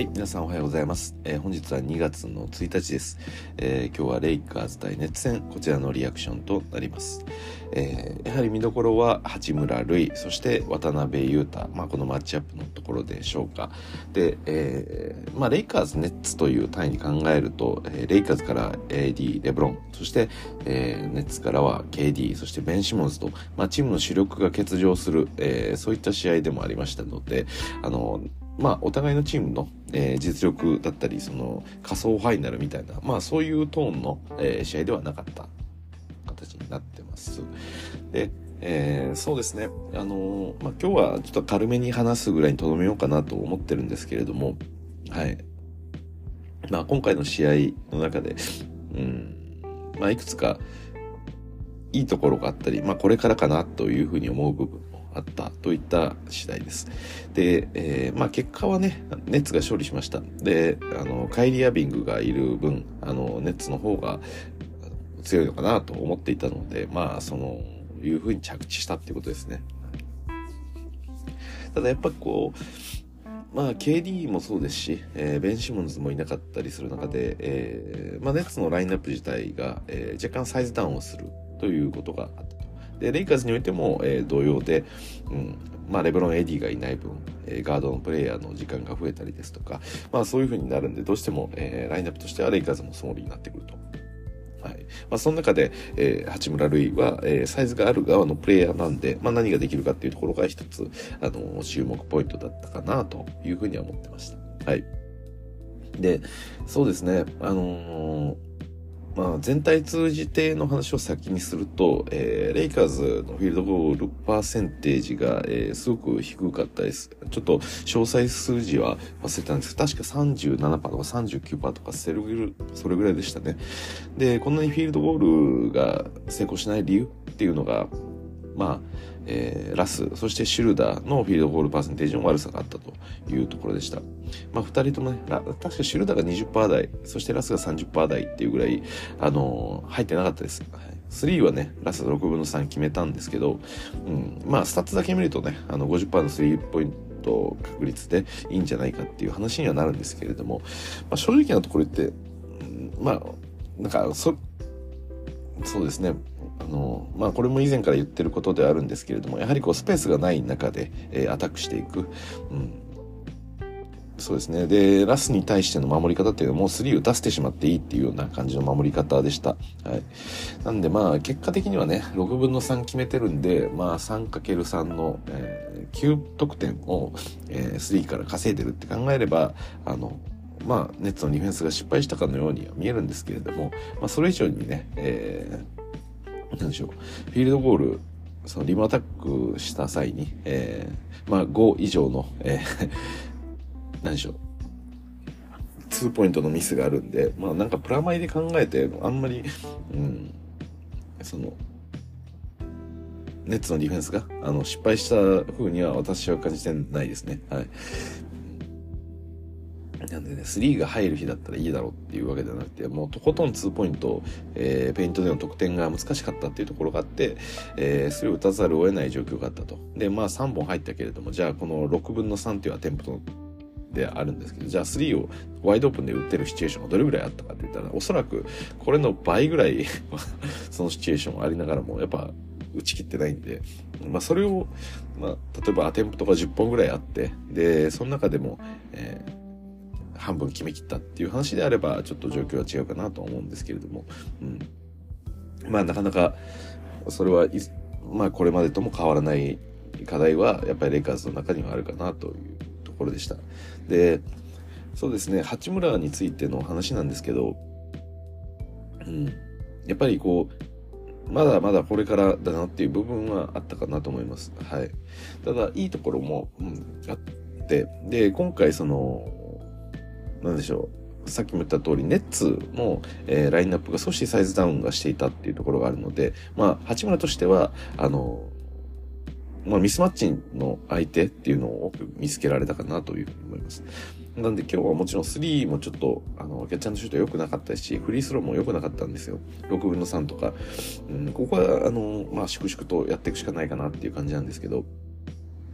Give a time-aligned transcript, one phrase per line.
[0.00, 1.14] はい、皆さんおはようございます。
[1.24, 3.18] えー本日は2月の1日です、
[3.58, 7.22] えー今日はレイカーズ対熱戦、こちらのリアクションとなります。
[7.72, 13.70] えーやはり見どころは八村塁、そして渡辺裕太、まあこのマッチアップのところでしょうか。
[14.14, 20.30] で、えーまあレイカーズ、ネッツという単位に考えると、えーレイカーズから AD、レブロン、そして、
[20.64, 27.44] えーネッツからは KD、そしてベン・シモンズと、まあチームの主力が欠場する、えーそういった試合でもありましたので、
[27.82, 28.22] あの、
[28.60, 35.48] まあ、お互いのチームの、えー実力だったり、その仮想ファイナルみたいな、まあそういうトーンの、えー試合ではなかった
[36.26, 37.42] 形になってます。
[38.12, 39.70] で、えーそうですね。
[39.94, 44.56] あのまあ今日はちょっと軽めに話すぐらいにとどめようかなと思ってるんですけれども、
[45.08, 45.38] はい。
[46.70, 47.50] まあ今回の試合
[47.90, 48.36] の中で、
[48.94, 49.62] うん、
[49.98, 50.58] まあいくつか
[51.92, 54.80] いいところがあったり、まあこれからかなというふうに思う部分
[55.14, 56.88] あったといった次第です。
[57.34, 60.20] で、えーまあ結果はね、ネッツが勝利しました。
[60.20, 64.20] で、あの、カイリー・アビングがいる分、あの、ネッツの方が
[65.22, 67.60] 強いのかなと思っていたので、まあ、その、
[68.02, 69.62] いうふうに着地したっていうことですね。
[71.74, 81.26] ただやっぱこう、まあ、KD もそうですし、えーベン・シモンズもいなかったりする中で、えーまあ、ネッツのラインナップ自体が、えー若干サイズダウンをする
[81.58, 82.59] ということがあった。
[83.00, 84.84] で、レイカーズにおいても、えー同様で、
[85.30, 85.58] うん、
[85.90, 87.12] まあ、レブロン・エディがいない分、
[87.46, 89.80] えガードのプレイヤーの時間が増えたりですとか、
[90.12, 93.74] まあ、そういう風になるんで、どうしても、えラインナップとしてはレイカーズの総理になってくると。
[94.62, 94.86] はい。
[95.08, 100.88] まあ、その中で、えー八村塁は、えーサイズがある側のプレイヤーなんで、まあ、何ができるかっていうところが一つ、
[101.20, 104.70] あの、注目ポイントだったかな、というふうには思ってました。
[104.70, 104.84] はい。
[105.98, 106.20] で、
[106.66, 108.49] そうですね、あのー
[109.16, 117.10] まあ、全体通じての話を先にすると、えーレイカーズのフィールドゴールパーセンテージが、えーすごく低かったです。
[117.30, 123.56] ちょっと詳細数字は忘れたんですけど、確か37%とか39%とかそれぐらいそれぐらいでしたね。
[124.16, 127.88] で、こんなにフィールドゴールが成功しない理由っていうのが、
[128.56, 132.92] まあ、えーラス、そしてシュルダーのフィールドゴールパーセンテージの悪さがあったと
[133.30, 134.00] いうところでした。
[134.52, 138.82] まあ、二人ともね、確かシュルーダーが20%台、そしてラスが30%台っていうぐらい、
[139.20, 140.62] あのー入ってなかったです。
[140.72, 143.58] はい3はね、ラス6分の3決めたんですけど、
[144.06, 150.60] うん、まあ、スタッツだけ見るとね、あの50%のスリーポイント確率でいいんじゃないかっていう話にはなるんですけれども、
[151.10, 152.14] まあ、正直なところ言って、
[152.60, 153.22] うんまあ、
[153.78, 154.36] なんか、そ、
[155.64, 156.14] そうですね。
[156.70, 162.08] の、まあ、これも以前から言ってることではあるんですけれども、やはりこう、スペースがない中で、えーアタックしていく。
[162.50, 162.72] うん。
[164.18, 164.66] そうですね。
[164.66, 169.50] で、ラスに対しての守り方っていうのはもう3打たせてしまっていいっていうような感じの守り方でした。
[169.50, 169.56] は
[169.96, 170.02] い。
[170.64, 177.12] なんでまあ、結果的にはね、6分の3決めてるんで、まあ 3×3 の、えー9得点を、
[177.48, 179.54] えー3から稼いでるって考えれば、
[179.84, 180.20] あの、
[180.66, 185.79] まあ、ネッツのディフェンスが失敗したかのように見えるんですけれども、まあ、それ以上にね、えー、
[186.58, 188.00] なんでしょう、フィールドゴール、
[188.46, 194.34] そのリムアタックした際に、えー、まあ、5以上の、えー、 なんでしょう、
[195.88, 199.42] 2ポイントのミスがあるんで、まあ、なんかプラマイで考えて、あんまり、
[199.92, 200.34] うん、
[201.22, 201.52] その、
[203.44, 205.16] ネッツのディフェンスが、あの、失敗した
[205.52, 207.40] 風には私は感じてないですね。
[207.50, 207.66] はい。
[210.06, 214.22] なんでね、3が入る日だったらいいだろうっていうわけではなくて、もうとことん2ポイント、
[214.54, 217.36] えーペイントでの得点が難しかったっていうところがあって、
[217.76, 219.78] えー、それを打たざるを得ない状況があったと。
[219.96, 223.20] で、まあ3本入ったけれども、じゃあこの6分の3っていうアテンプト
[223.92, 225.28] であるんですけど、じゃあ3を
[225.62, 228.46] ワイドオープンで打ってるシチュエーションがどれぐらいあったかって言ったら、おそらく
[228.78, 229.84] これの倍ぐらい
[230.70, 232.30] そのシチュエーションありながらも、やっぱ
[232.74, 233.60] 打ち切ってないんで、
[234.10, 234.66] まあそれを、
[235.20, 238.58] まあ例えばアテンプトが10本ぐらいあって、で、その中でも、
[238.92, 239.39] えー
[240.20, 244.04] 半分決め切ったっていう話であれば、ちょっと状況は違うかなと思うんですけれども、
[244.42, 244.58] うん。
[245.68, 246.34] まあなかなか、
[247.08, 247.46] それは、
[248.12, 249.58] まあこれまでとも変わらない
[250.06, 252.34] 課題は、やっぱりレイカーズの中にはあるかなという
[252.84, 253.36] ところでした。
[253.88, 254.20] で、
[254.94, 257.56] そうですね、八村についての話なんですけど、
[259.06, 259.24] うん。
[259.86, 260.50] やっぱりこ
[261.26, 264.52] う、まだまだこれからだなっていう部分はあったかなと思います。
[264.64, 264.90] はい。
[265.46, 267.18] ただ、いいところも、うん、あっ
[267.68, 269.39] て、で、今回その、
[270.42, 270.88] なんでしょ
[271.26, 271.30] う。
[271.30, 278.42] さっきも言った通り、ネッツの、えーラインナップが少しサイズダウンがしていたっていうところがあるので、まあ、八村としては、あの、
[279.66, 283.84] まあ、ミスマッチの相手っていうのを見つけられたかなというふうに思います。
[284.36, 289.38] なんで今日はもちろん3もちょっと、あの、キャッチャーのシュート良くなかったし、フリースローも良くなかったんですよ。
[289.68, 290.54] 6分の3とか。
[291.10, 294.84] うん、ここは、あの、まあ、粛々とやっていくしかないかなっていう感じなんですけど、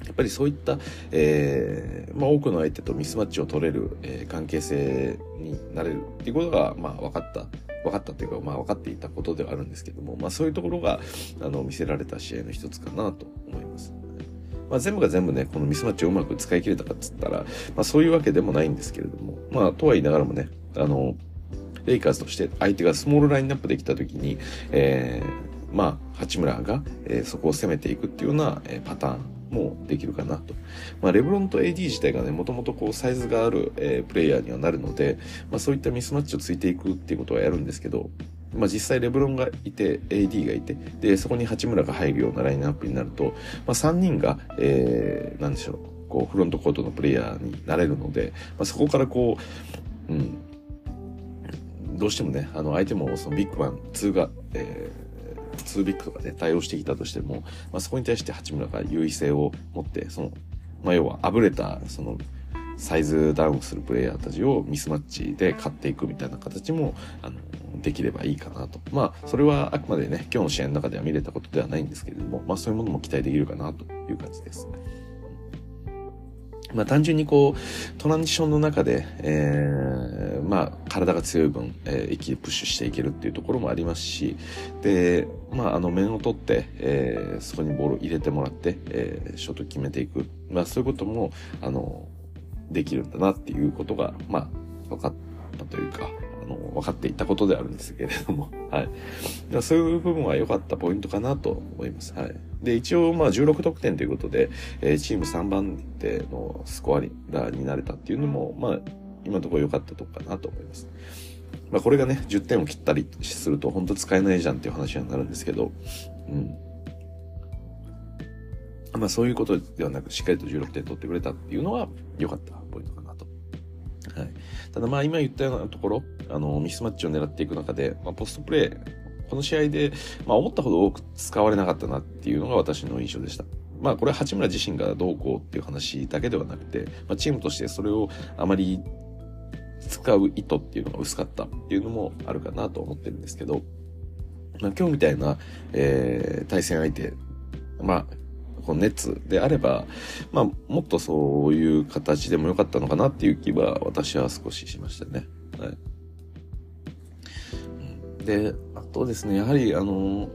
[0.07, 0.79] やっぱりそういった、
[1.11, 7.47] えー、まあ、多くの相手とミスマッチを取れる、えー、関係性になれるっていうことが、まあ、分かった。
[7.85, 11.01] 分かったっていうか、まあ、分かっていたことではあるんですけども、まあ、そういうところが、
[11.41, 13.93] あの、見せられた試合の一つかなと思います。
[14.69, 17.45] まあ、全部が全部ね、このミスマッチをうまく使い切れたかっつったら、
[17.77, 21.15] まあ、そういうわけでもないんですけれども、まあ、とは言いながらもね、あの、
[21.85, 24.39] レイカーズとして相手がスモールラインナップできた時に、
[24.73, 30.55] えー、まあ、八村が、えー、そこを攻めていくっていうような、えー、パターンもできるかなと。
[31.01, 35.19] まあ、レブロンと AD 自体がね、もともとこうサイズがある、えー、プレイヤーにはなるので、
[35.51, 38.11] まあ、そういったミスマッチをついていくっていうことはやるんですけど、
[38.55, 43.33] まあ、実際レブロンがいて AD がいてでそこに八村が入るようなラインナップになると、ま
[43.69, 45.79] あ、3人が、えー、なんでしょう
[46.09, 49.37] こうフロントコートのプレイヤーになれるので、まあ、そこからこ
[50.09, 50.39] う、うん、
[51.99, 55.06] どうしてもねあの相手もそのビッグマン2が、えー
[55.65, 57.43] 2ビッグとかで対応してきたとしても、
[57.73, 60.33] まあ、そこに対して八村が優位性を持って、その、
[60.83, 62.19] まあ、要はあぶれた、その、
[62.77, 67.37] サイズダウンするプレイヤーたちをミスマッチで買っていくみたいな形も、あの、
[67.81, 68.81] できればいいかなと。
[68.93, 74.69] まあ、それはあくまでね、今日の試合の中では見れたことではないんですけれども、まあそういうものも期待できるかなという感じです。
[76.77, 84.37] まあ単純にこう、トランジションの中で、えー、まあ体が強い分、えー、一気にプッシュしていけるっていうところもありますし、
[84.83, 90.27] で、まああの面を取って、えー、そこにボールを入れてもらって、え、ショット決めていく。
[90.51, 91.33] まあそういうことも、
[91.63, 92.07] あの、
[92.71, 94.49] できるんだなっていうことが、まあ
[94.89, 95.15] 分かっ
[95.59, 96.11] たというか、
[96.45, 98.89] あの、分かっていたことであるんですけれども、 はい。
[99.63, 102.13] そういう部分は良かったポイントかなと思います。
[102.15, 102.35] はい。
[102.63, 104.51] で、一応、まあ、16得点ということで、
[104.81, 108.81] えー、チーム3番手のスコアラーになれたっていうのも、まあ、
[109.25, 110.89] 今のところ良かったとこかなと思います。
[111.71, 115.73] まあ、これがね、10点を切ったりすると、本当使えないじゃんっていう話になるんですけど、
[116.29, 116.55] うん。
[118.99, 121.89] まあ、そういうことではなく、しっかりと16点取ってくれたっていうのは
[122.19, 123.27] 良かったポイントかなと。
[124.19, 124.33] はい。
[124.73, 129.93] ただまあ今言ったようなところ、あの、ミスマッチを狙っていく中で、まあ、ポストプレー、この試合で、
[130.27, 133.45] まあ、思ったほど多く使われなかったなっていうのが私の印象でした。
[133.81, 138.81] まあこれ八村自身がどうこうっていう話だけではなくて、まあ、チームとしてそれをあまり
[139.87, 143.63] 使う意図っていうのが薄かったっていうのもあるかなと思ってるんですけど、
[144.61, 145.39] まあ、今日みたいな、
[145.73, 147.13] えー、対戦相手、
[147.81, 148.07] まあ
[148.67, 149.85] この熱であれば、
[150.33, 155.29] まあ、もっとそういう形でもよかったのかなっていう気は私は少ししましたね。
[155.57, 155.79] はい。
[158.25, 158.55] で、
[158.97, 160.29] とですね、やはり、あの、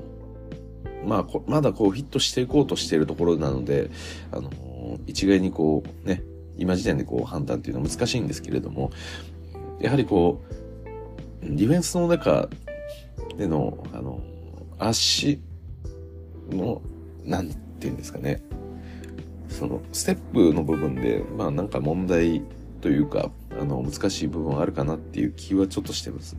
[1.04, 3.90] まあ、まだこうフィットしていこうとしているところなので、
[4.32, 4.52] あの、
[5.08, 6.24] 一概にこう、ね、
[6.58, 8.92] 今時点でこう判断っていうのは難しいんですけれども、
[9.80, 10.44] やはりこ
[11.42, 12.50] う、ディフェンスの中
[13.36, 14.22] での、あの、
[14.78, 15.40] 足
[16.52, 16.82] の、
[17.26, 18.44] なんて言うんですかね、
[19.50, 22.44] その、ステップの部分で、まあなんか問題
[22.80, 26.38] というか、あの、難しい部分あるかなっていう気はちょっとしてます。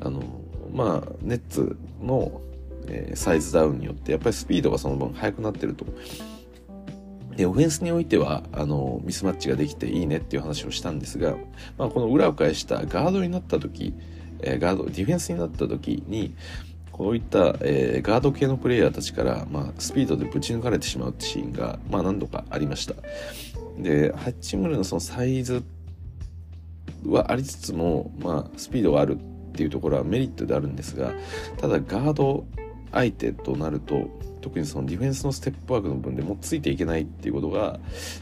[0.00, 0.43] あの、
[0.74, 2.40] まあ、ネッツの、
[2.88, 5.86] え、サイズダウンによって、やっぱりスピードがその分速くなってると。
[7.36, 11.36] で、オフェンスにおいては、あの、ミスマッチができていいねっていう話をしたんですが、
[11.78, 13.94] まあ、この裏を返したガードになった時、
[14.42, 16.34] え、ガード、ディフェンスになった時に、
[16.92, 22.94] こういった、えー、ガード系のプレイヤーたちから、まあ、スピードでぶち抜かれてしまうシーンが、まあ、何度かありました。
[23.78, 25.64] で、八村のそのサイズ
[27.04, 29.18] はありつつも、まあ、スピードがある
[29.54, 31.12] っていうところはメリットであるんですが
[31.58, 32.44] ただガード
[32.90, 34.08] 相手となると
[34.40, 37.78] 特にそのディフェンスのステップワークの分でもついていけないっていうことが、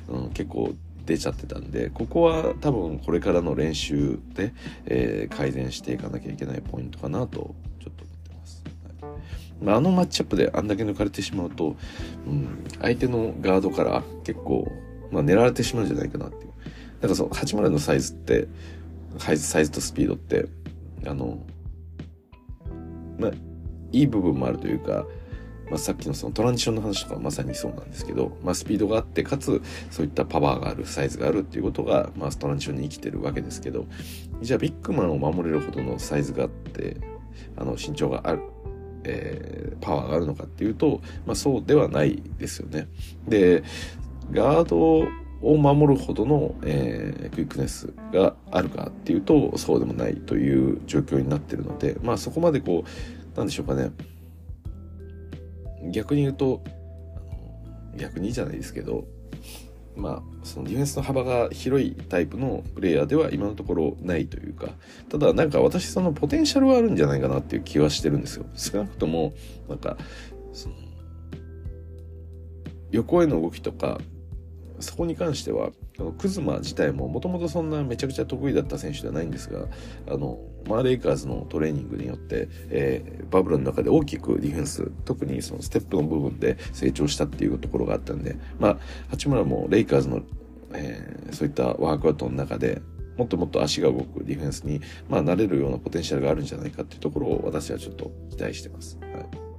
[0.09, 0.75] うん、結構
[1.07, 4.53] 出ちゃってたんでここは多分これからの練習で、
[4.85, 8.63] えー、改善していかなきゃいけないポイントかなとちょっと思ってます。
[9.65, 11.77] はいあ、のマッチアップであんだけ抜かれてしまうと、
[12.27, 14.71] うん、相手のガードから結構、
[15.11, 16.53] まあ、狙われてしまうんじゃないかなっていう。
[17.01, 18.49] なんかその80のサイズって
[19.19, 20.47] サイズとスピードって
[21.07, 21.39] あの、
[23.19, 23.31] まあ、
[23.93, 25.07] いい部分もあるというか、
[25.73, 33.87] まあ、さっきのそのトランジションの話とかまさにそうなんですけど、まあ、スピードがあってかつそういったパワーがあるサイズがあるっていうことが、まあ、トランジションに生きてるわけですけど
[34.41, 36.97] じゃあビッグマンを守れるほどのサイズがあって
[37.57, 38.43] あの身長がある、
[39.05, 42.89] えー、パワーがあるのかっていうと、まあ、そうではないですよね。
[43.27, 43.63] で
[44.31, 45.07] ガード
[45.43, 52.85] を守るほどの、えー、クイックネスがあるかっていうとそうでもないという状況になってるのでまあそこまでこ
[53.35, 53.91] うなんでしょうかね。
[55.91, 56.63] 逆に言うと
[57.97, 59.05] 逆にじゃないですけど
[59.97, 64.69] まあそのディフェンスの幅が広いタイプのプレイヤーでは今のところないというか
[65.09, 68.47] ただなんか私そのポテンシャルはあるんじゃないかなっていう気はしてるんですよ。
[68.55, 69.35] 少なくとも
[69.69, 69.97] なんか
[70.53, 70.75] その
[72.93, 74.01] 横への動きとか
[74.83, 75.71] そこに関しては
[76.19, 79.67] クズマ自体ももともとそんなめちゃくちゃ得意だった選手ではないんですが
[80.09, 88.79] あのマーレイカーズのトレーニングによって、えー、バブルの中で大きくディフェンス特にそのステップの部分で成長したっていうところがあったんでまあ
[89.11, 90.23] 八村もレイカーズの、
[90.75, 92.81] えー、そういったワークアウトの中で
[93.17, 98.99] もっともっと足が動くディフェンスに、まあ、なれるようなポテンシャルがあるんじゃないかっていうところを私はちょっと期待してます。
[99.01, 99.52] はい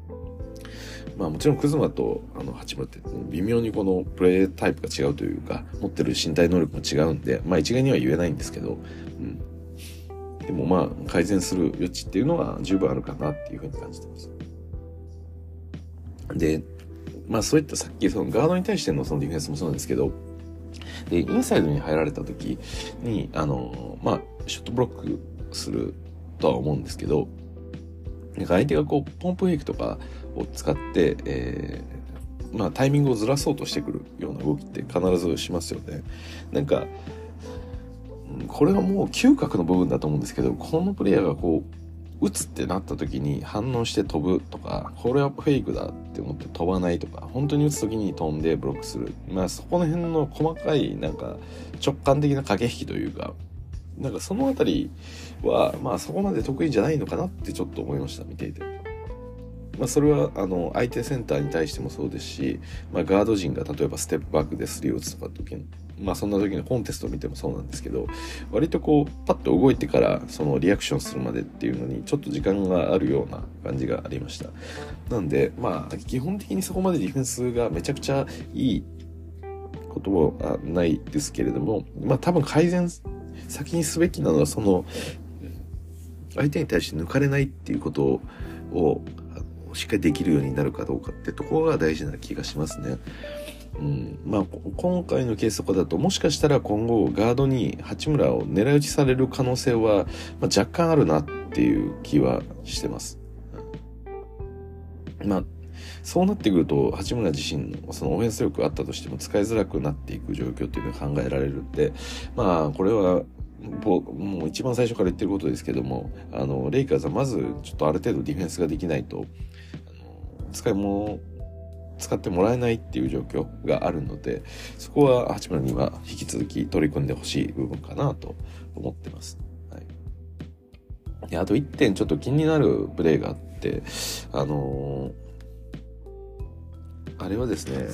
[1.18, 3.00] まあもちろんクズマとあの八村って
[3.30, 8.78] 微妙にこのプレータイプが違うというか持ってる身体能力も違うんでまあ一概には言えないんですけど、
[9.20, 9.40] うん、
[10.40, 14.30] でもまあ改善する余地っていうのは十分あるかなっていうふうに感じてます。
[16.36, 16.64] で
[17.28, 20.12] まあそういったさっきそのガードに対してのそのディフェンスもそうなんですけど
[21.10, 22.58] でインサイドに入られた時
[23.02, 25.18] にあのまあショットブロッ
[25.52, 25.94] クする
[26.40, 27.28] とは思うんですけど
[28.38, 29.98] なんか相手がこうポンプフェイクとか
[30.36, 36.04] を使って、えー、まあ、タイミングをずらそうとしてくるような動きって必ずしますよね。
[36.52, 36.86] なんか
[38.48, 41.64] これはもう嗅覚の部分だと思うんですけどこのプレイヤーがこ
[42.22, 51.36] う打つってなった時に反応して飛ぶとかこれはフェイクだって思って飛ばないとか本当に打つ時に飛んでブロックするまあそこの辺の細かいなんか
[51.86, 53.34] 直感的な駆け引きというか
[53.98, 54.92] なんかその辺り
[55.44, 58.74] はまあそこまで得意じゃないのかなってちょっと思いました見ていて。
[59.80, 62.60] まあ、それはあの相手センターに対してもそうですし、
[62.92, 65.66] まあ、ガード陣が例えばステップバックでスリーを打つとか時に、
[66.00, 68.08] まあ、そんな時のコンテストを見てもそうなんですけど
[68.52, 74.50] 割とこうパッと動いてからそのリアクションするまでっていうのにちょっと時間があるような感じがありました
[75.10, 78.84] なんでまあ基本的にそこまでディフェンスがめちゃくちゃいい
[79.90, 82.90] ことはないですけれどもまあ多分改善
[83.54, 84.84] 先にすべきなのはその
[86.36, 88.22] 相手に対して抜かれないっていうこと
[88.74, 89.02] を
[89.74, 92.98] しっかりできるようになるかどうかってところが大事な気がしますね。
[93.80, 94.46] うん、まあ
[94.78, 100.06] 今回のケースとかだともしかしたら今後ガードに八村を狙い撃ちされる可能性は、
[100.40, 103.20] まあ、若干あるなっていう気はしてます。
[105.24, 105.44] まあ
[106.04, 111.94] そうなってくると八村自身のそのオフェンス力があったとしても使いづらくなっていく状況っていうのが考えられるんで
[112.36, 113.24] まあこれは
[113.64, 119.26] もう一番最初から言ってることですけどもあのレイカーズはまずちょっとある程度ディフェンスができないと
[120.52, 121.20] 使い物
[121.98, 124.44] 使ってもらえないっていう状況があるので
[124.78, 128.36] そこは八村には引き続き取り組んでほしい部分かなと
[128.76, 129.38] 思ってます。
[129.72, 133.84] はい、であと1点ちょっと気になるプレーがあって
[134.32, 137.88] あのー、あれはですね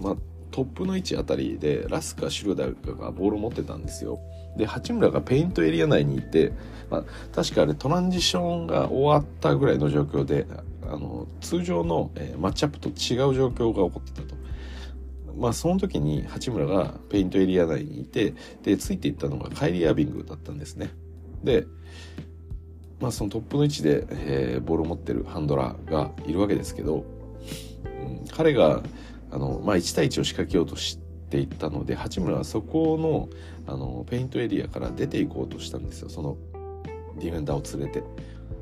[0.00, 0.16] まあ
[0.50, 4.18] トップの位置あたりでラスカ・シュルダーがボールを持ってたんですよ。
[4.56, 6.52] で八村がペイントエリア内にいて、
[6.90, 10.46] まあ、確かあれトランジションが終わったぐらいの状況で
[10.82, 14.34] あの通常の、えー、マッチアップと違う状況が起こってたと。
[15.36, 20.90] まあその時に八村がペイントエリア内にいてでついていったのがカイリー・アービングだったんですね。
[21.42, 21.66] で
[23.00, 27.04] まあそのトップの位置で、えー、ボールを持ってるハンドラーがいるわけですけど、
[27.84, 28.82] うん、彼が
[29.32, 31.03] あの、まあ、1対1を仕掛けようとして
[31.34, 33.28] ていったので八村はそこの
[33.66, 36.08] あのペイントエリアから出ていこうとしたんですよ。
[36.08, 36.36] その
[37.18, 38.04] ディフェンダーを連れて。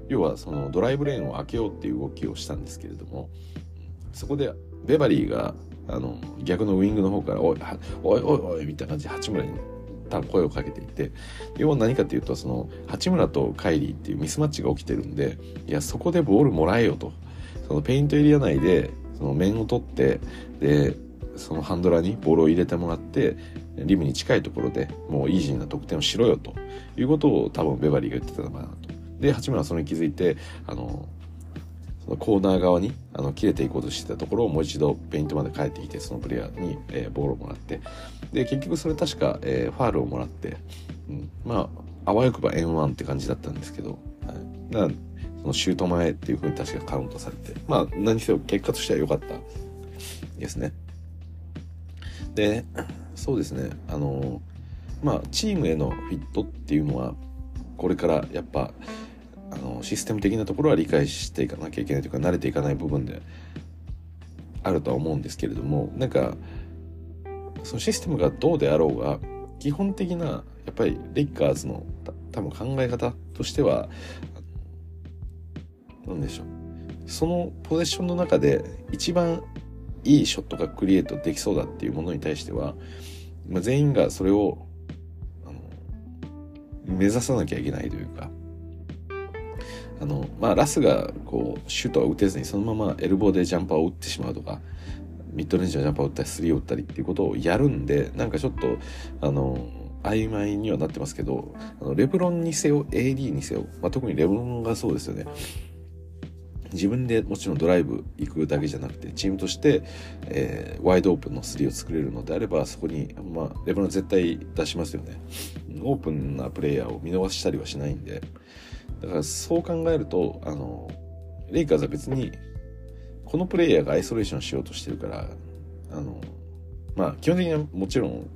[0.08, 3.28] 要はそのドライブレーンを開けようっていう動きをしたんですけれども。
[4.12, 4.52] そこで
[4.84, 5.54] ベバリーが
[5.88, 7.58] あの逆のウイングの方から「おい
[8.02, 9.52] おいおいおい」みたいな感じで八村に
[10.30, 11.12] 声をかけていて。
[11.58, 15.36] 要は何かっていうとその八村とカイリーっていうミスマッチが起きてるんで
[15.66, 17.12] いやそこでボールもらえよと。
[17.68, 20.20] そのペイントエリア内でその面を取って
[20.60, 20.96] で
[21.36, 23.36] そのハンドラーにボールを入れてもらって
[23.76, 26.54] リムに近いところでもうイージーな得点をしろよと
[26.96, 28.76] いうことを多分ベバリーが言ってたのかなと。
[29.20, 30.36] で八村はそれに気づいて
[30.66, 31.08] あの
[32.04, 37.80] そのコーナー側にあの切れていこうとしてたところをもう一度ペイントまで帰ってきてそのプレイヤーに、えー、ボールをもらって。
[38.32, 40.56] で結局それ確か、えー、ファールをもらって、
[41.08, 41.70] うん、ま
[42.04, 44.88] ああわよくば円1って感じだったんですけど、はい、だ
[45.42, 49.26] そのシュート前っていうふうに確かカウントされてまあ何せよ結果としては良かった
[50.38, 50.72] ですね。
[52.34, 52.64] で
[53.14, 53.70] そうですね。
[53.88, 54.40] あの
[55.02, 57.14] まあチームへのフィットっていうのは
[57.76, 58.72] これからやっぱ
[59.50, 63.20] あのシステム的なところは理解していかなきゃいけないというか慣れていかない部分で
[64.62, 66.36] あるとは思うんですけれどもなんか
[67.64, 69.18] そのシステムがどうであろうが
[69.58, 71.84] 基本的なやっぱりレイカーズの
[72.30, 73.88] 多分考え方としては
[76.06, 76.46] 何でしょう。
[77.06, 79.42] そのポゼッションの中で一番
[80.04, 82.74] いいショットがクリエイトできそうだっていうものに対しては、
[83.48, 84.66] まあ、全員がそれを
[86.84, 88.30] 目指さなきゃいけないというか
[90.00, 94.60] あの、まあ、ラスがこうシュートを打てずにそのままエルボーでジャンパーを打ってしまうとか
[95.32, 98.78] ミッドレンジのジャンパーを打ったりスリーを打ったりっていうことをやるんでなんかちょっと
[99.20, 99.66] あの
[100.02, 105.26] 曖昧にはなってますけどあのレブロンにせよ AD にせよ、まあ、特にレブロンがそうですよね。
[106.72, 109.82] 自分でもちろんドライブ行くだけじゃなくてチームとして、
[110.26, 115.20] えー、ワイドオープンの3を作れるのであればそこに、まあ、レブロン絶対出しますよね。
[115.82, 118.22] オープンなプレイヤーを見逃したりはしないんで。
[119.00, 120.88] だからそう考えるとあの
[121.50, 122.32] レイカーズは別に
[123.24, 125.26] このプレイヤーがアイソレーションしようとしてるから
[125.90, 126.20] あの
[126.94, 128.30] まあ基本的にはもちろん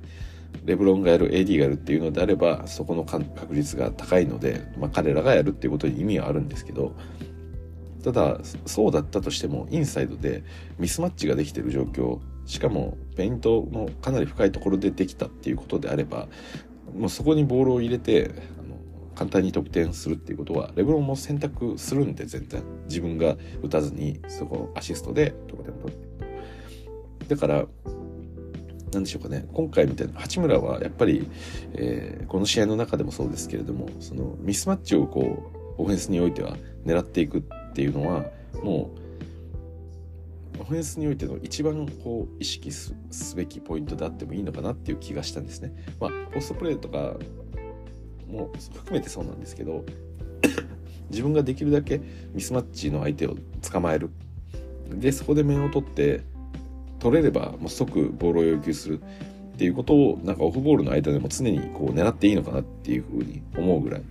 [0.65, 6.93] レブロンがやる AD がやるっていうのであればそこの確率が高いので、まあ、彼らがやるっていうことに意味はあるんですけど
[8.07, 10.45] ただそうだったとしてもインサイドで
[10.79, 16.29] ミスマッチができてる状況しかもペイントのかなり深いところでできたっていうことであれば
[16.97, 18.77] もうそこにボールを入れてあの
[19.13, 27.65] 簡単に得点するっていうことはレブロンも選択するんで全然自分が打たずにそこアシストで得点を取ってだから
[28.93, 29.45] 何でしょうかね。
[29.51, 31.29] 今回みたいな八村はやっぱり、
[31.73, 37.43] えー、この試合の中でもそうですけれどもそのミスマッチをこうオフェンスにおいては狙っていく
[37.77, 38.25] っていうのは
[38.63, 38.89] も
[40.57, 42.95] うオフェンスにおいての一番こう意識す
[43.35, 45.75] べきポイントであってもいいのかなっていう気がしたんですね。
[45.99, 47.17] まあ、ポストプレーとか
[48.27, 49.85] も含めてそうなんですけど
[51.11, 52.01] 自分ができるだけ
[52.33, 53.37] ミスマッチの相手を
[53.71, 54.09] 捕まえる
[54.89, 56.21] でそこで面を取って
[56.97, 58.99] 取れればもう即ボールを要求する
[59.53, 64.01] っていうことをなんかオフボールの間でも常にこう狙っていいのかなっていうふうに思うぐらい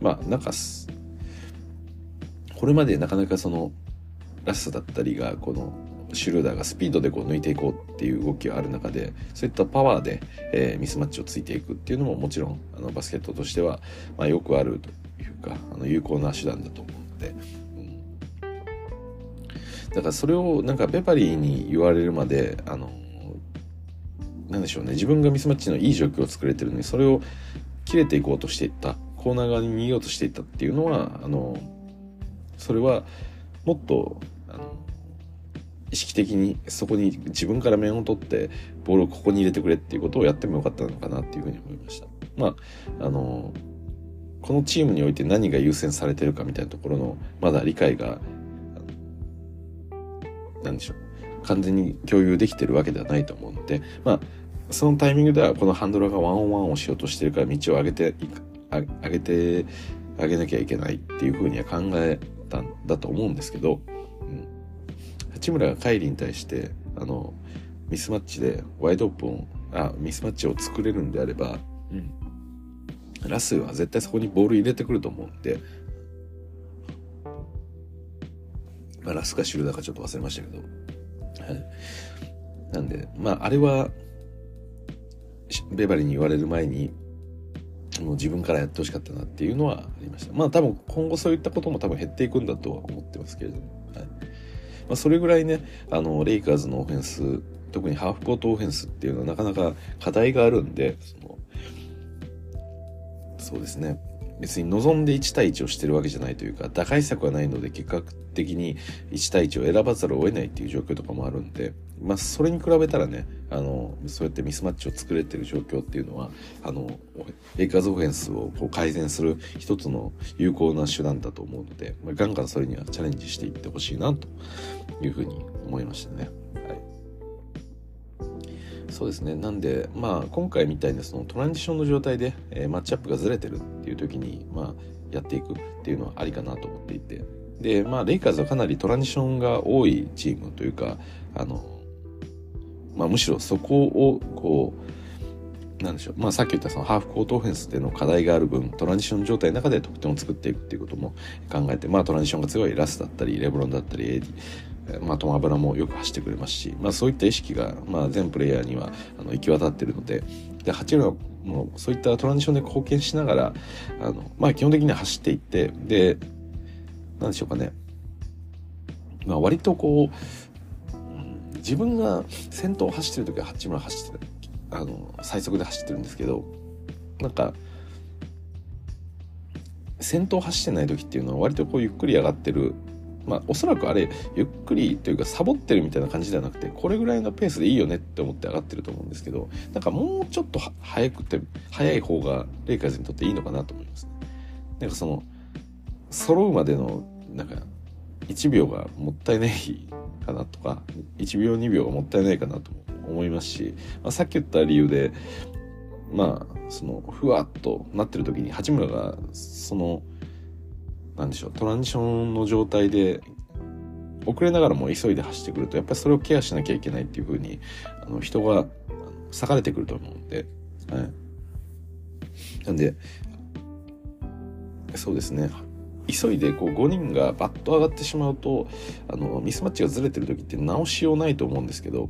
[0.00, 0.52] まあなんか
[2.58, 3.70] これまでなかなかその
[4.44, 5.72] ラストだったりがこの
[6.12, 10.20] シュルーダーがスピードでこう抜いていこうっていう動きがある中でそういったパワーで、
[10.52, 13.80] えー、ミスマッチをついていくっていうのももちろんあのバスケットとしては、
[14.16, 17.34] まあ、よくあるというかあの有効な手段だと思うので、
[18.42, 22.90] うん、だからそれをなんかベパリーに言われるまであの
[24.48, 24.92] なんでしょうね。
[24.92, 27.20] 自分がミスマッチのいい状況を作れてるのにそれを
[27.84, 31.58] 切れていこうとしていったコーナー側に逃げようとしていったっていうのはあの
[32.58, 33.04] それは
[33.64, 34.74] もっとあの
[35.90, 38.50] 意識的にそこに自分から面を取って
[38.84, 42.06] ボールをここに入れてくれっていうことをやってもよかったのかなっていうふうに思いました。
[42.36, 42.54] ま
[43.00, 43.52] ああの
[44.42, 48.18] このチームにおいて何が優先されてるかみたいなところのまだ理解が
[50.62, 54.20] 何でしょう完全に共有できてるわけではないと思うのでまあ
[54.70, 58.14] そのタイミングではこのハンドラーがワンオンワンをしようとしてるから道を上げて
[58.70, 59.66] 上げて
[60.20, 63.80] あげなきゃいけないっていうふうには考えたんだと思うんですけど、
[64.20, 64.46] うん、
[65.32, 67.34] 八村がカイリに対してあの
[67.88, 71.58] ミスマッチでワイドオープンあミスマッチを作れるんであれば、
[71.90, 72.10] うん、
[73.28, 75.58] ラスは絶対そこにボール入れてくると思うんで、
[79.02, 80.64] まあ、ラスかシュルダーかちょっと忘れましたけど、は
[81.54, 81.64] い、
[82.72, 83.88] なんでまああれは
[85.70, 86.92] ベバリに言われる前に
[88.00, 90.32] もう自分からやってほしかったなっていうのはありました。
[90.32, 93.62] まあ多分今後そういったことも多分減っていくんだとは思ってますけれども、
[93.94, 94.04] はい。
[94.04, 101.38] まあ、それぐらいねあのレイカーズのオフェンス特にハーフコートオフェンスっていうのはなかなか課題があるんでその
[103.38, 104.00] そうですね。
[104.40, 108.02] 別に望んで1対1をしてるわけじゃないというか打開策はないので結果
[108.34, 108.76] 的に
[109.10, 116.30] 1対1を選ばざるを得ないっていう状況とかもあるんでまあそれに比べたらねあのそうやってミスマッチを作れてる状況っていうのは
[116.62, 116.98] あの
[117.56, 124.28] レイカズオフェンスをこう改善する一つの有効な手段だと思うので、まあ、ガンガンそれにはチャレンジしていってほしいなと
[125.02, 126.30] いうふうに思いましたね。
[128.90, 129.34] そうですね。
[129.34, 134.74] なんでまあ今回みたいなそのトランジションの状態で、えー、マッチアップがずれてるっていう時にまあ
[135.10, 137.22] やっていくっていうのはありかなと思っていて。
[137.60, 140.96] でまあレイカーズはかなりトランジションが多いチームというか
[141.34, 141.80] あの
[142.94, 144.74] まあむしろそこをこ
[145.80, 146.14] うなんでしょう。
[146.16, 151.14] まあさっき言ったそのハーフコートオフェンスでの課題がある分トランジション状態の中で得点を作っていくっていうことも
[151.50, 154.22] 考えてまあトランジションが強いラスだったりレブロンだったり
[155.00, 160.22] まあ、トマブラもよく走ってくれますし、まあ、そういった意識が、まあ、全プレイヤーにはあの行き渡ってるので
[160.64, 161.12] で八村
[161.44, 163.54] もそういったトランジションで貢献しながら
[164.00, 166.16] あの、まあ、基本的には走っていってで
[167.20, 167.72] なんでしょうかね、
[169.26, 174.20] まあ、割とこう自分が先頭を走ってる時は八村走ってる
[174.70, 176.44] あの最速で走ってるんですけど
[177.20, 177.52] なんか
[180.00, 182.74] 先頭走ってない時っていうのは割とこうゆっくり上がってる
[183.28, 194.10] まあおそらくあれゆっくりというかサボってるみたいな感じではなくてこれぐらいのペースでいいよねって思って上がってると思うんですけどなんかもうちょっと早くて早い方がレイカーズにとっていいのかなと思いますね。
[194.80, 195.22] なんかその
[196.10, 197.56] 揃うまでのなんか
[198.28, 199.50] 1秒がもったいない
[200.24, 200.82] かなとか
[201.18, 202.70] 1秒2秒がもったいないかなと
[203.06, 205.12] 思いますし、まあ、さっき言った理由で
[206.12, 210.02] まあそのふわっとなってる時に八村がその
[211.18, 213.20] なんでしょうトランジションの状態で
[214.24, 217.60] 遅れながらも急いで走ってくるとやっぱりそれをケアしなきゃいけないっていうふうに
[218.06, 218.66] あの人が
[219.30, 220.46] 裂かれてくると思うんで、
[220.90, 222.94] はい、なんで
[224.94, 225.50] そうですね。
[226.06, 228.66] 急いでこう5人がバッと上がってしまうと
[229.08, 232.08] あのミスマッチがずれてる時って直しようないと思うんですけど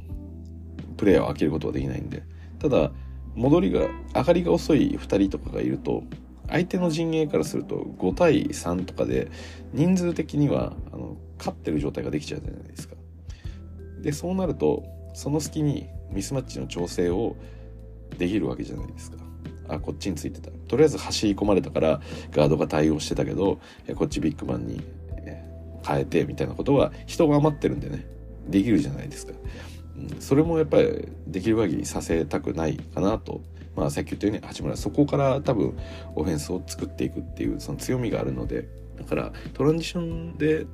[0.97, 2.23] プレイヤーを開けることはできないんで。
[2.61, 2.92] ただ
[3.35, 6.03] 戻りが上がりが遅い2人とかがいると
[6.49, 9.31] 相手の陣営からすると5対3とかで
[9.73, 12.97] 人数的にはあの勝ってる状態ができちゃうじゃないですか。
[14.01, 14.85] でそうなると
[15.15, 17.37] その隙にミスマッチの調整を
[18.17, 19.19] できるわけじゃないですか。
[19.69, 23.59] あこっちについてたとりあえず走り込まれたからガードが対応してたけど
[23.97, 24.81] こっちビッグマンに
[25.87, 28.07] 変えてみたいなことは人が余ってるんでね
[28.49, 29.35] できるじゃないですか。
[30.21, 33.43] それもやっぱりできる限りさせたくないかなと、
[33.79, 35.79] まあ、さっき言ったように八村そこから多分
[36.17, 40.67] オフェンスを作っていくっていうその強みがあるのでだからトランジションで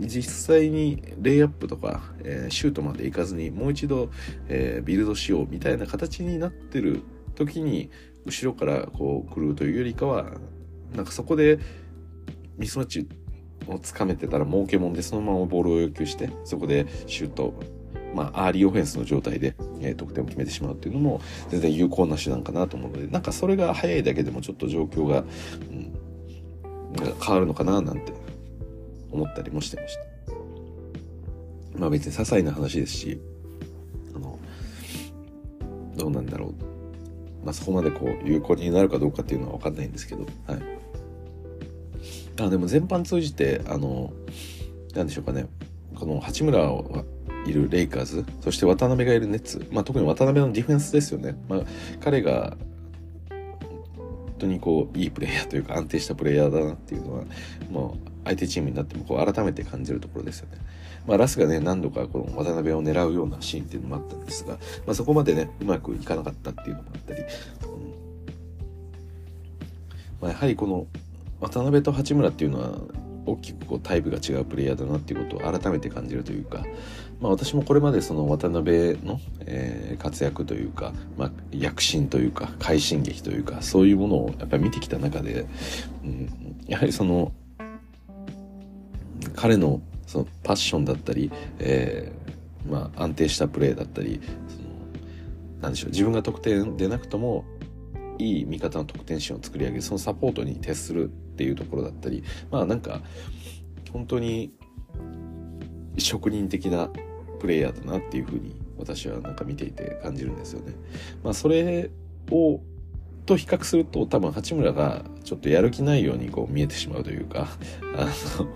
[0.00, 4.10] 実際にレイアップとか、えー、シュートまで行かずにもう一度、
[4.48, 7.02] えー、ビルドしようみたいな形になってる
[7.36, 7.90] 時に
[8.26, 10.32] 後ろからこう来るというよりかは
[10.96, 11.60] なんかそこで
[12.58, 13.08] ミスマッチ
[13.68, 17.54] をつかめてたら儲けもんでそのままボールを要求してそこでシュート
[18.14, 25.24] まあ、アーリーオフェンスの状態で、えー、得点を決めてしまうっていうのも全然有効な手段かなと思うのでなんかそれが早いだけでもちょっと状況が、う
[25.74, 25.92] ん、
[27.20, 28.12] 変わるのかななんて
[29.10, 30.14] 思ったりもしてました。
[31.78, 33.20] まあ別に些細な話ですし
[34.14, 34.38] あの
[35.96, 36.54] どうなんだろう。
[37.44, 40.62] まあそこまでこう有効になるかどうかっていうのは分かんないんですけどはい。
[42.40, 44.12] あでも全般通じてあの
[44.94, 45.46] なんでしょうかね。
[45.94, 47.04] この八村は
[47.46, 51.60] いるレイカーズそして渡辺がいるネッツ、まあ、特に渡辺のディフェンスですよね、まあ、
[52.02, 52.56] 彼が
[53.28, 57.24] 本当にこういいプレイヤーというか安定したプレイヤーだなっていうのは
[57.70, 60.58] もう相手チームになってもこう改めて感じるところですよね。
[61.06, 64.54] まあ、ラスがね何度かこの渡辺を狙うようなシーンっていうのもあったんですが、
[64.86, 67.26] まあ、そこまでねうまくいかなかったっていうのもあったり、うん。
[70.22, 70.86] まあ、やはりこの
[71.40, 72.78] 渡辺と八村っていうのは
[73.26, 76.64] 大きくこうタイプが違うプレイヤーだなっていうことを改めて感じるというか、
[77.24, 85.46] まあ、私もこれまでその渡辺の、えー、活躍というか、まあ、躍進というか快進撃というかそういうものをやっぱり見てきた中で、
[86.04, 87.32] うん、やはりその
[89.34, 94.68] 彼のそのパッションだったり、えー、まあ、安定したプレーだったりその
[95.62, 97.46] なんでしょう自分が得点でなくとも
[98.18, 103.00] いい味方の得点心を作り上げるそのサポートに徹するっていうところだったりまあなんか
[103.90, 104.52] 本当に
[105.96, 106.90] 職人的な
[107.44, 110.72] プレイヤーだなっていうふうに私はなんか見ていて感じるんですよね。
[111.22, 111.90] まあそれ
[112.30, 112.60] を
[113.26, 117.48] と比較すると多分八村がちょっとやる気ないようにこう見えてしまうというか
[117.98, 118.06] あ
[118.38, 118.48] の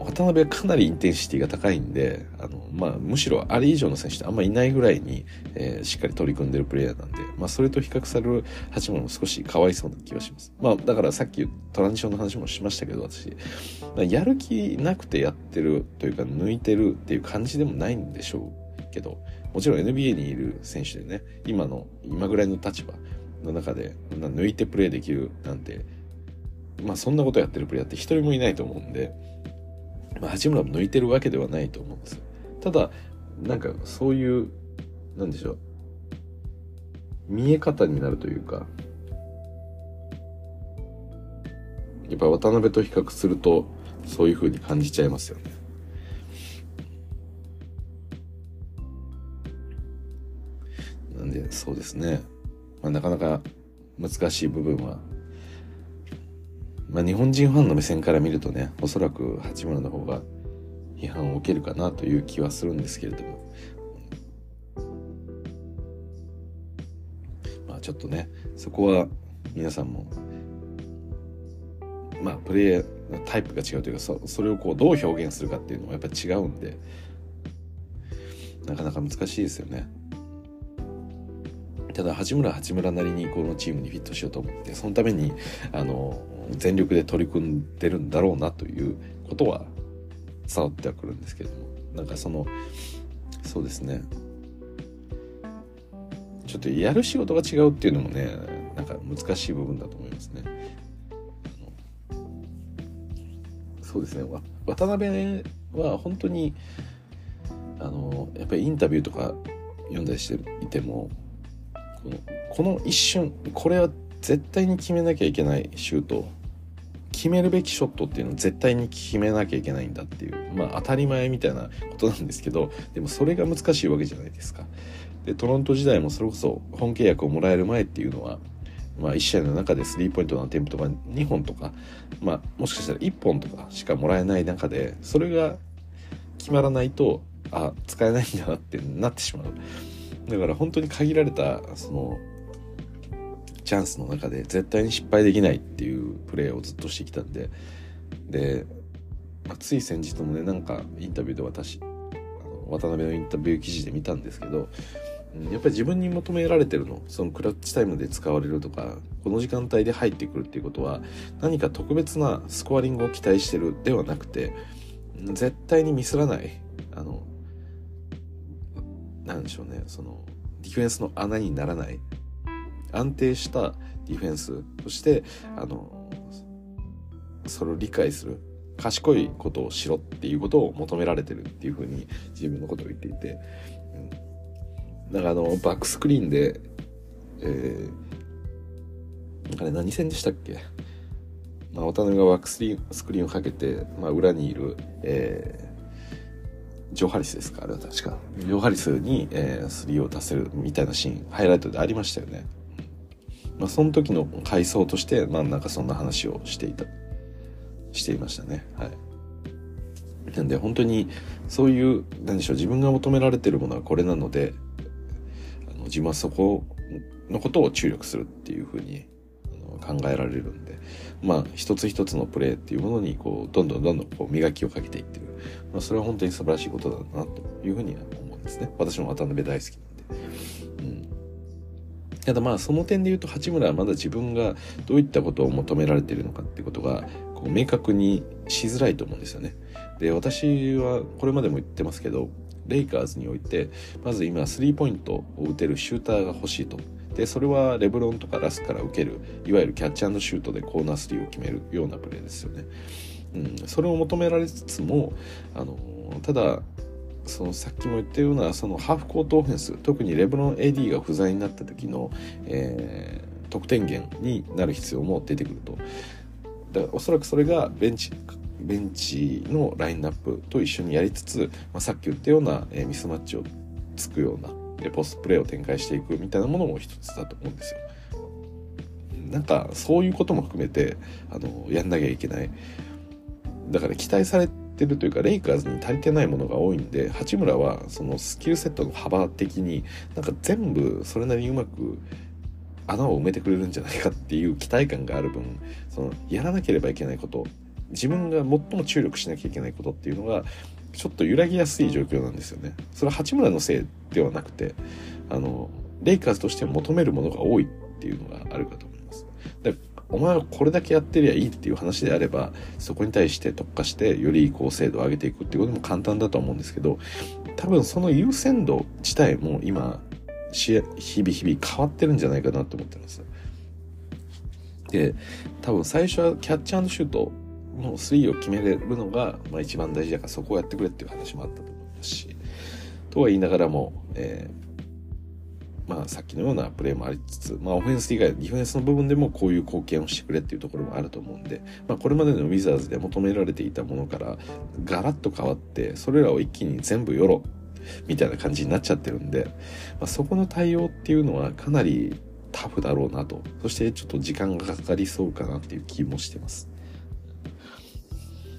[0.00, 10.52] 渡辺はかなりインテンシティが高いんで、あの、まあ、むしろあれ以上の選手ってあんまいないぐらいに、えー、しっかり取り組んでるプレイヤーなんで、まあ、それと比較される八村も少しかわいそうな気がします。
[10.60, 13.30] まあ、だからさっきトランジションの話もしましたけど、私、
[13.96, 19.18] まあ、やる気なくてやってるというか、抜いてるっていう感じでもないんでしょうけど、
[19.52, 22.94] もちろん NBA にいる選手でね、今の、今ぐらいの立場
[23.42, 25.84] の中で、抜いてプレーできるなんて、
[26.84, 29.12] まあそんなことやってるプレイヤーって一人もいないと思うんで、
[30.20, 32.20] まあ、八村も抜いてるわけではないと思うんです
[32.60, 32.90] ただ
[33.42, 34.48] なんかそういう
[35.16, 35.58] なんでしょう。
[37.28, 38.66] 見え方になるというか
[42.08, 43.66] やっぱ渡辺と比較すると
[44.06, 45.52] そういうふうに感じちゃいますよね。
[51.16, 52.22] なんでそうですね、
[52.80, 53.42] まあ、なかなか
[53.98, 54.98] 難しい部分は
[56.90, 60.22] まあ、日本人ファンの目線から見るとねおそらく八村の方が
[60.96, 63.54] 批判を受けるかなという気はするんですけれども、
[67.68, 69.06] まあちょっとねそこは
[69.54, 70.06] 皆さんも
[72.20, 76.76] まあプレイヤーのタイプが違うというかそそれをこうどう表現するかっていうのはやっぱ違うんで
[78.66, 79.88] なかなか難しいですよね。
[81.94, 85.32] ただ八村八村なりにこのチームにフィットしようと思ってそのために
[85.72, 86.22] あの
[86.56, 88.96] 全力で取り組んでるんだろうなという
[89.28, 89.64] ことは
[90.46, 92.46] 伝わってはくるんですけれどもなんかその
[93.42, 94.02] そうですね
[96.46, 98.30] ちょっとやる仕事が違うっていうのもね
[98.74, 100.42] なんか難しい部分だと思いますね。
[103.82, 104.24] そうですね
[104.66, 106.54] 渡辺は本当に
[107.80, 109.34] あのやっぱりインタビューとか
[109.84, 111.08] 読んだりしていても
[112.02, 112.16] この
[112.50, 113.88] この一瞬これは
[114.20, 116.28] 絶対に決めなきゃいけないシュート
[117.18, 124.64] 決めるべきショットっていうのを絶対に決めなきゃいけないんだっていうまあ当たり前みたいなことなんですけどでもそれが難しいわけじゃないですか。
[125.26, 128.38] でトロント時代もそれこそ本契約をもらえる前っていうのは、
[129.00, 131.72] まあ、1試合の中でスリーポイントのアテンプトが2本とか、
[132.20, 135.56] まあ、もしかしたら1本とかしかもらえない中でそれが
[136.38, 142.18] 決まらないとあ使えないんだなってなってしまうだから本当に限られたその
[143.64, 147.50] チャンスの中で絶対に失敗できないっていうプレーをずっとしてきたんで。
[148.28, 148.66] で、
[149.46, 154.68] まあ、つい先日もねなんかインタビューで私あの渡辺のインタビュー記事で見たんですけど
[155.50, 161.00] やっぱり自分に求められてるのそのクラッチタイムで使われるとかこの時間帯で入ってくるっていうことは
[161.40, 164.54] 何か特別なスコアリングを期待してるではなくて
[165.32, 166.60] 絶対にミスらない
[166.94, 167.22] あの
[169.24, 170.24] なんでしょうねその
[170.62, 172.00] ディフェンスの穴にならない
[172.92, 173.74] 安定した
[174.06, 175.22] ディフェンスそして
[175.56, 176.10] あの
[177.46, 178.40] それを理解する
[178.76, 183.38] 賢いことをしろっていうことを求められてるっていうふうに自分のことを言っていて、
[185.08, 186.60] うん、だかあのバックスクリーンで、
[187.40, 190.58] えー、なんかね何戦でしたっけ？
[191.74, 192.58] まあ、渡辺がバックス
[193.04, 198.16] クリーンをかけて、まあ、裏にいる、えー、ジョ・ハリスですかあれは確か。
[198.38, 202.46] ジョ・ハリスに、えー、スリーを出せるみたいなシーン、ハイライトでありましたよね。
[203.58, 206.84] まあ、その時の回想として、まあ、なんかそんな話をしていた、
[207.92, 208.66] していましたね。
[208.76, 210.36] はい。
[210.36, 211.08] なんで、本当に、
[211.48, 214.54] そういう、なんでしょう、自分が求められてるものはこれなので、
[215.70, 216.64] あの自分はそこ
[217.28, 219.06] のことを注力するっていうふうに
[219.80, 220.78] 考えられるんで、
[221.22, 225.26] まあ、一つ一つのプレーっていうものに、こう、どんどんどんどんこう磨きをかけていってる。
[225.72, 228.70] まあ、それは本当に素晴らしいことだな、というふうには思うんですね。
[228.78, 229.87] 私も渡辺大好き
[232.28, 239.56] ただまあその点で言うと八村はまだ自分がどういったことを求められてるのかってことがこう明確にしづらいと思うんですよね。
[239.98, 242.28] で私はこれまでも言ってますけど
[242.66, 243.70] レイカーズにおいて
[244.04, 246.78] まず今スリーポイントを打てるシューターが欲しいと。
[247.14, 252.66] でそれはレブロンとかラスから受けるいわゆるキャッチシュートでコーナースリーを決めるようなプレーですよね。
[253.34, 255.14] うん、それを求められつつも
[255.54, 255.78] あの
[256.20, 256.60] ただ
[257.28, 262.10] そのさっきも言ったようなそのハーフコートオフェンス特にレブロン AD が不在になった時の、
[262.46, 265.78] えー、得点源になる必要も出てくると
[266.72, 268.10] だおそらくそれがベンチ
[268.60, 273.44] ベンチのラインナップと一緒にやりつつ、まあ、さっき言ったような、えー、ミスマッチを
[273.96, 277.80] つくようなポストプレーを展開していくみたいなものも一つだと思うんですよ。
[279.30, 280.96] なんかそういうことも含めて
[281.30, 282.50] あのやんなきゃいけない
[283.70, 291.98] だから期待されってるというかレイカーズに足りてないものが多いんで八村はそのスキルセットの幅的になんか全部それなりにうまく
[292.86, 295.58] 穴を埋めてくれるんじゃないかっていう期待感がある分
[295.90, 297.44] そのやらなければいけないこと
[297.90, 300.44] 自分が最も注力しなきゃいけないことっていうのが
[300.92, 302.74] ちょっと揺らぎやすい状況なんですよね。
[302.92, 304.74] それは八村のせいではなくて
[305.28, 305.70] あの
[306.02, 307.66] レイカーズとして求めるものが多いっ
[308.00, 309.26] ていうのがあるかと思います。
[309.62, 309.74] で
[310.10, 316.98] お前はこれだけやってりゃいいっていう話であればそこに対して特化してより高精度を上げていくっていうことも簡単だと思うんですけど
[317.56, 320.00] 多分その優先度自体も今
[320.52, 323.22] 日々日々変わってるんじゃないかなと思ってます。
[324.90, 325.14] で
[325.60, 327.30] 多分最初はキャッチャーのシュート
[327.78, 332.36] の3を決めれるのが、まあ、一番大事だからそこをやってくれっていう話もあったと思いますし
[333.10, 334.67] とは言いながらも、えー
[335.88, 344.36] まあ、さっきのようなプレーもありつつ、まあ、オフェンス以外、ディフェンスの部分でもこういう貢献をしてくれっていうところもあると思うんで、まあ、これまでのウィザーズで求められていたものから、
[344.84, 347.42] ガラッと変わって、それらを一気に全部よろ、
[348.06, 349.52] みたいな感じになっちゃってるんで、ま
[350.02, 352.20] あ、そこの対応っていうのはかなり
[352.52, 356.68] タフだろうなと、そしてちょっと時間がかかりそうかなっていう気もしてます。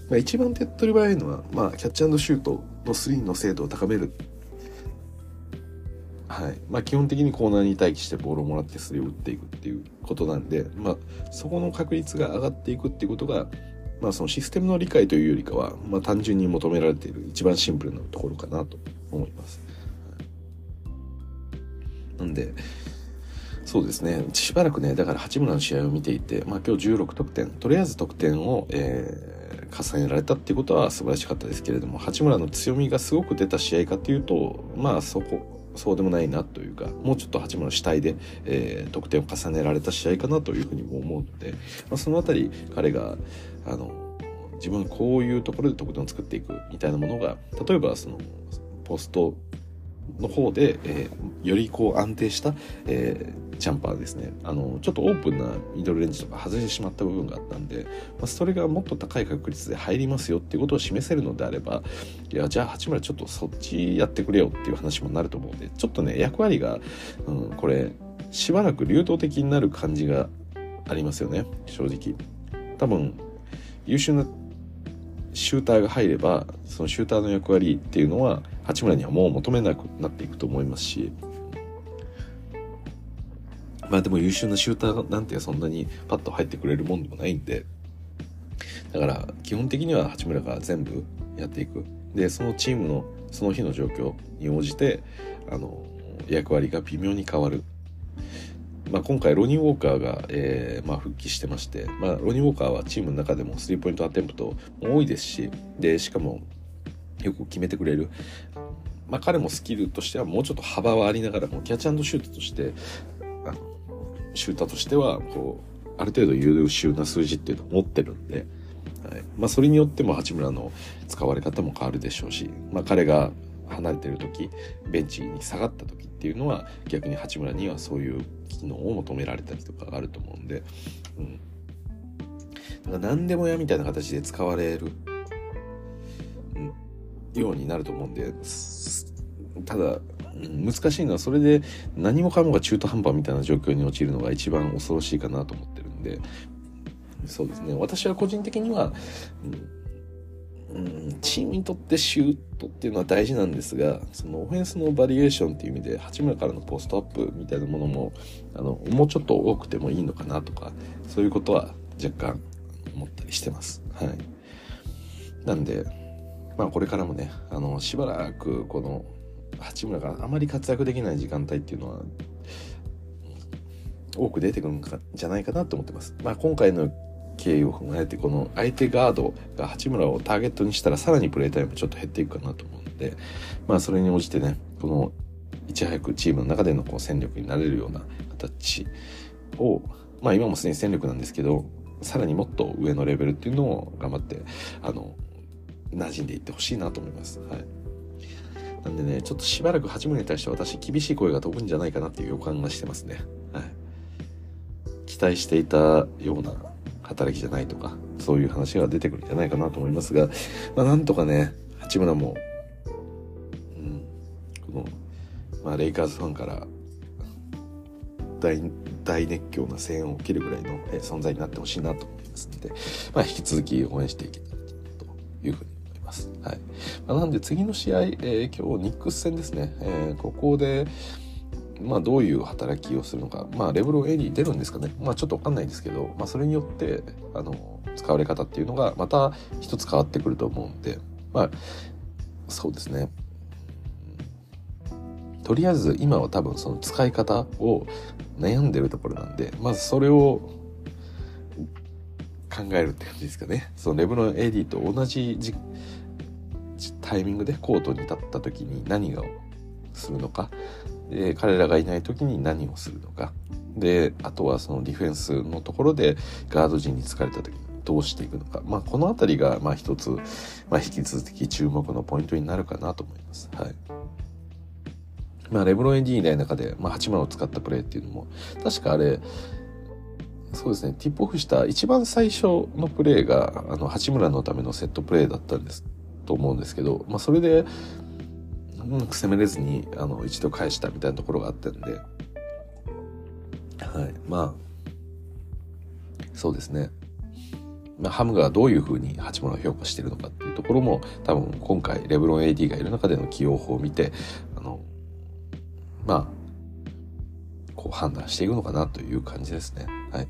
[0.10, 4.12] まあ、一番手っ取り早いのは、まあ、キャッチシュートの3の精度を高める
[6.30, 6.62] はい。
[6.70, 10.98] まあ、基本的にコーナーに待機してボールをもらってそれを打っていくっていうことなんで、まあ、
[11.32, 13.48] そこの確率が上がっていくっていうことが、
[14.00, 18.78] まあ、そのシステムの理解というよりかは、まあ、単純に求められている一番シンプルなところかなと
[19.12, 19.60] 思います。
[22.20, 22.54] なんで
[23.66, 24.26] そうですね。
[24.34, 27.50] しばらくねだから八村の試合を見ていて、まあ、今日16得点。
[27.50, 41.58] とりあえず得点を、えー、重ねられたっていうことは素晴らしかったですけれども八村の強みがすごく出た試合かというとまあそこそうでもないなというかもうちょっと八村主体で、えー、得点を重ねられた試合かなというふうにも思うので、ま
[41.94, 43.16] あ、その辺り彼が
[43.66, 43.92] あの
[44.56, 48.20] 自分こういうところで得点を作っていくみたいなものが例えばその
[48.84, 49.36] ポスト
[50.20, 52.54] の方で、えー、よりこう安定した、
[52.88, 54.32] えー、ジャンパーですね。
[54.44, 61.84] あのちょっとオープンなミドルレンジとか外してしまった部分があったんで、まあ、それがもっと高い確率で入りますよっていうことを示せるのであれば
[62.32, 66.80] いやじゃあ八村ちょっとそっちやってくれよっていう話もなると思うんでちょっとね役割が、
[67.28, 67.92] うん、これ
[68.32, 70.30] しばらく流動的になる感じが
[70.88, 71.46] ありますよね。
[71.66, 72.16] 正直。
[72.78, 73.14] 多分
[73.86, 74.26] 優秀な
[75.34, 81.12] シューターが入ればそのシューターの役割っていうのは八村にはもう求めなくなっていくと思いますし
[83.90, 87.66] まあでも優秀なシューターなんてそんなにパッと入ってくれるもんでもないんで
[88.94, 91.04] だから基本的には八村が全部
[91.36, 91.84] やっていく。
[92.14, 95.04] でそのチームのその日の状況に応じて
[95.50, 95.84] あの
[96.28, 97.64] 役割が微妙に変わる。
[98.92, 106.42] まあ、今回ロニー・ウォーカーが、えーまあ、復帰してまして、まあ、ロニー・ウォーカーはチームの中でもスリーポイントアテンプトも多いですしでしかも
[107.24, 108.10] よく決めてくれる、
[109.10, 112.74] まあ、彼もスキルとしてはもうちょっと幅はありながらもキャッチシュートとして
[113.46, 113.58] あの
[114.34, 118.46] シューターとしてはこうある程度優秀な数字っていうのを持ってるんで、
[119.04, 119.24] はい。
[119.38, 120.72] まあ、それによっても八村の
[121.08, 123.32] 使われ方も変わるでしょうし、まあ、彼が
[123.68, 124.50] 離れてる時
[124.90, 130.64] ベンチに下がった時っていうのは逆に八村にはそういう機能を求められたりとかがあると思うんで、
[131.18, 131.40] うん、
[132.92, 134.92] だか何でもやみたいな形で使われる、
[137.34, 138.34] ようになると思うんで
[139.66, 140.00] ただ
[140.36, 141.62] 難しいのはそれで
[141.96, 146.20] 何もかもが中途半端みたいな状況に陥るのが一番恐ろしいかなと思ってるんで
[147.26, 148.94] そうですね私は個人的には、
[150.74, 158.14] うん、チームにとってシュートっていうのは大事なんですがそのオフェンスのバリエーションっていう意味で八村からのポストアップみたいなものも
[158.56, 160.72] あのもうちょっと多くてもいいのかなとか
[161.08, 162.40] そういうことは若干
[162.96, 163.82] 思ったりしてます。
[163.94, 164.18] はい、
[165.46, 165.86] なんで、
[166.60, 169.06] まあ、これからもねあのしばらくこの
[169.62, 172.02] 八村があまり活躍できない時間帯っていうのは
[174.18, 176.14] 多く出てくるんじゃないかなと思ってます。
[176.22, 176.92] まあ、今回の
[177.38, 183.16] 経緯を踏まえてこの相手ガードが八村をターゲットにしたらさらにプレータイムちょっと減っていくかなと思うんで
[183.66, 185.14] まあそれに応じてねこの
[185.70, 188.86] いち早くチームの中でのこう戦力になれるような形
[189.58, 189.82] を
[190.22, 191.64] まあ今もすでに戦力なんですけど
[192.02, 194.42] さらにもっと上のレベルっていうのを頑張って
[194.82, 195.16] あの
[195.92, 197.40] 馴染んでいってほしいなと思います。
[197.40, 197.66] はい
[198.84, 203.22] なんでね、ちょっとしばらく八村に対して私厳しい声が飛ぶんじゃないかなっていう予感がしてますね。
[203.52, 203.64] はい。
[205.06, 206.54] 期待していたような
[207.02, 210.28] 働きじゃないとか、そういう話が出てくるんじゃないかなと思いますが、
[210.76, 212.36] まあなんとかね、八村も、
[213.76, 214.06] うん、
[214.74, 214.86] この、
[215.64, 216.66] まあレイカーズファンから
[218.40, 218.62] 大、
[219.04, 222.70] 大熱狂な声援を受けるぐらいの存在になってほしいなと思いますので、
[223.14, 224.62] まあ引き続き応援していけたら
[225.00, 225.06] と
[225.44, 225.79] いうふうに
[226.10, 226.30] ます。
[226.44, 226.60] はい。
[227.08, 230.88] まあ、なんで次の試合、えー、今日ニックス戦ですね、えー、ここで、
[231.82, 241.00] まあ、どういう働きをするのか、まあ、レブロン AD 出るんですかね、まあ、ちょっと分かんないんですけど、まあ、それによってあの使われ方っていうのがまた一つ変わってくると思うんで、
[241.32, 241.50] まあ、
[242.48, 243.10] そうですね。
[245.44, 247.88] とりあえず今は多分その使い方を
[248.38, 250.60] 悩んでるところなんでまずそれを
[252.50, 253.72] 考えるって感じですかね。
[253.76, 255.38] そのレブロン AD と同じ
[257.02, 259.24] タイミングでコートに立った時に何が
[259.94, 260.50] するのか。
[261.10, 263.34] で彼らがいない時に何をするのか。
[263.76, 266.18] であとはそのディフェンスのところで
[266.50, 273.50] ガード陣に疲れた時にどうしていくのか、まあ、この辺りがまあ一つ、まあ、引き続き注目のポイントになるかなと思います。
[273.56, 273.76] はい。
[275.52, 278.28] まあ、レブロン・エディーない中で、まあ、8番を使ったプレーっていうのも
[278.64, 279.20] 確かあれ
[280.54, 282.44] そうですねティップオフした一番最初
[282.76, 285.84] のプレーがあの八村のためのセットプレーだったんです。
[286.30, 287.66] と思うんですけど、まあ、それでう
[288.86, 291.94] まく攻めれずにあの一度返したみたいなところがあったんで、
[293.80, 296.92] はい、まあそうですね、
[298.00, 304.12] まあ、ハムがどういうふうに八村を評価してるのかっていうところも多分今回レブロン AD がいる中での起用法を見て
[304.56, 304.82] あの
[306.06, 309.88] まあこう判断していくのかなという感じですね。
[310.12, 310.28] はい。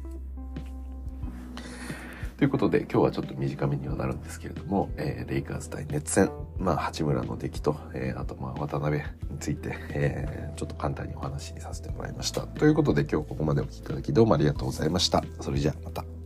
[2.40, 12.48] ということで、今日はちょっと短めにはなるんですけれども、えー、レイカーズ対熱戦、まあ、八村の出来と、えー、あと、まあ、渡辺について、えー、ちょっと簡単にお話しさせてもらいました。
[12.48, 15.22] ということで、今日ここまでお聴きいただきどうもありがとうございました。
[15.42, 16.19] それじゃあ、また。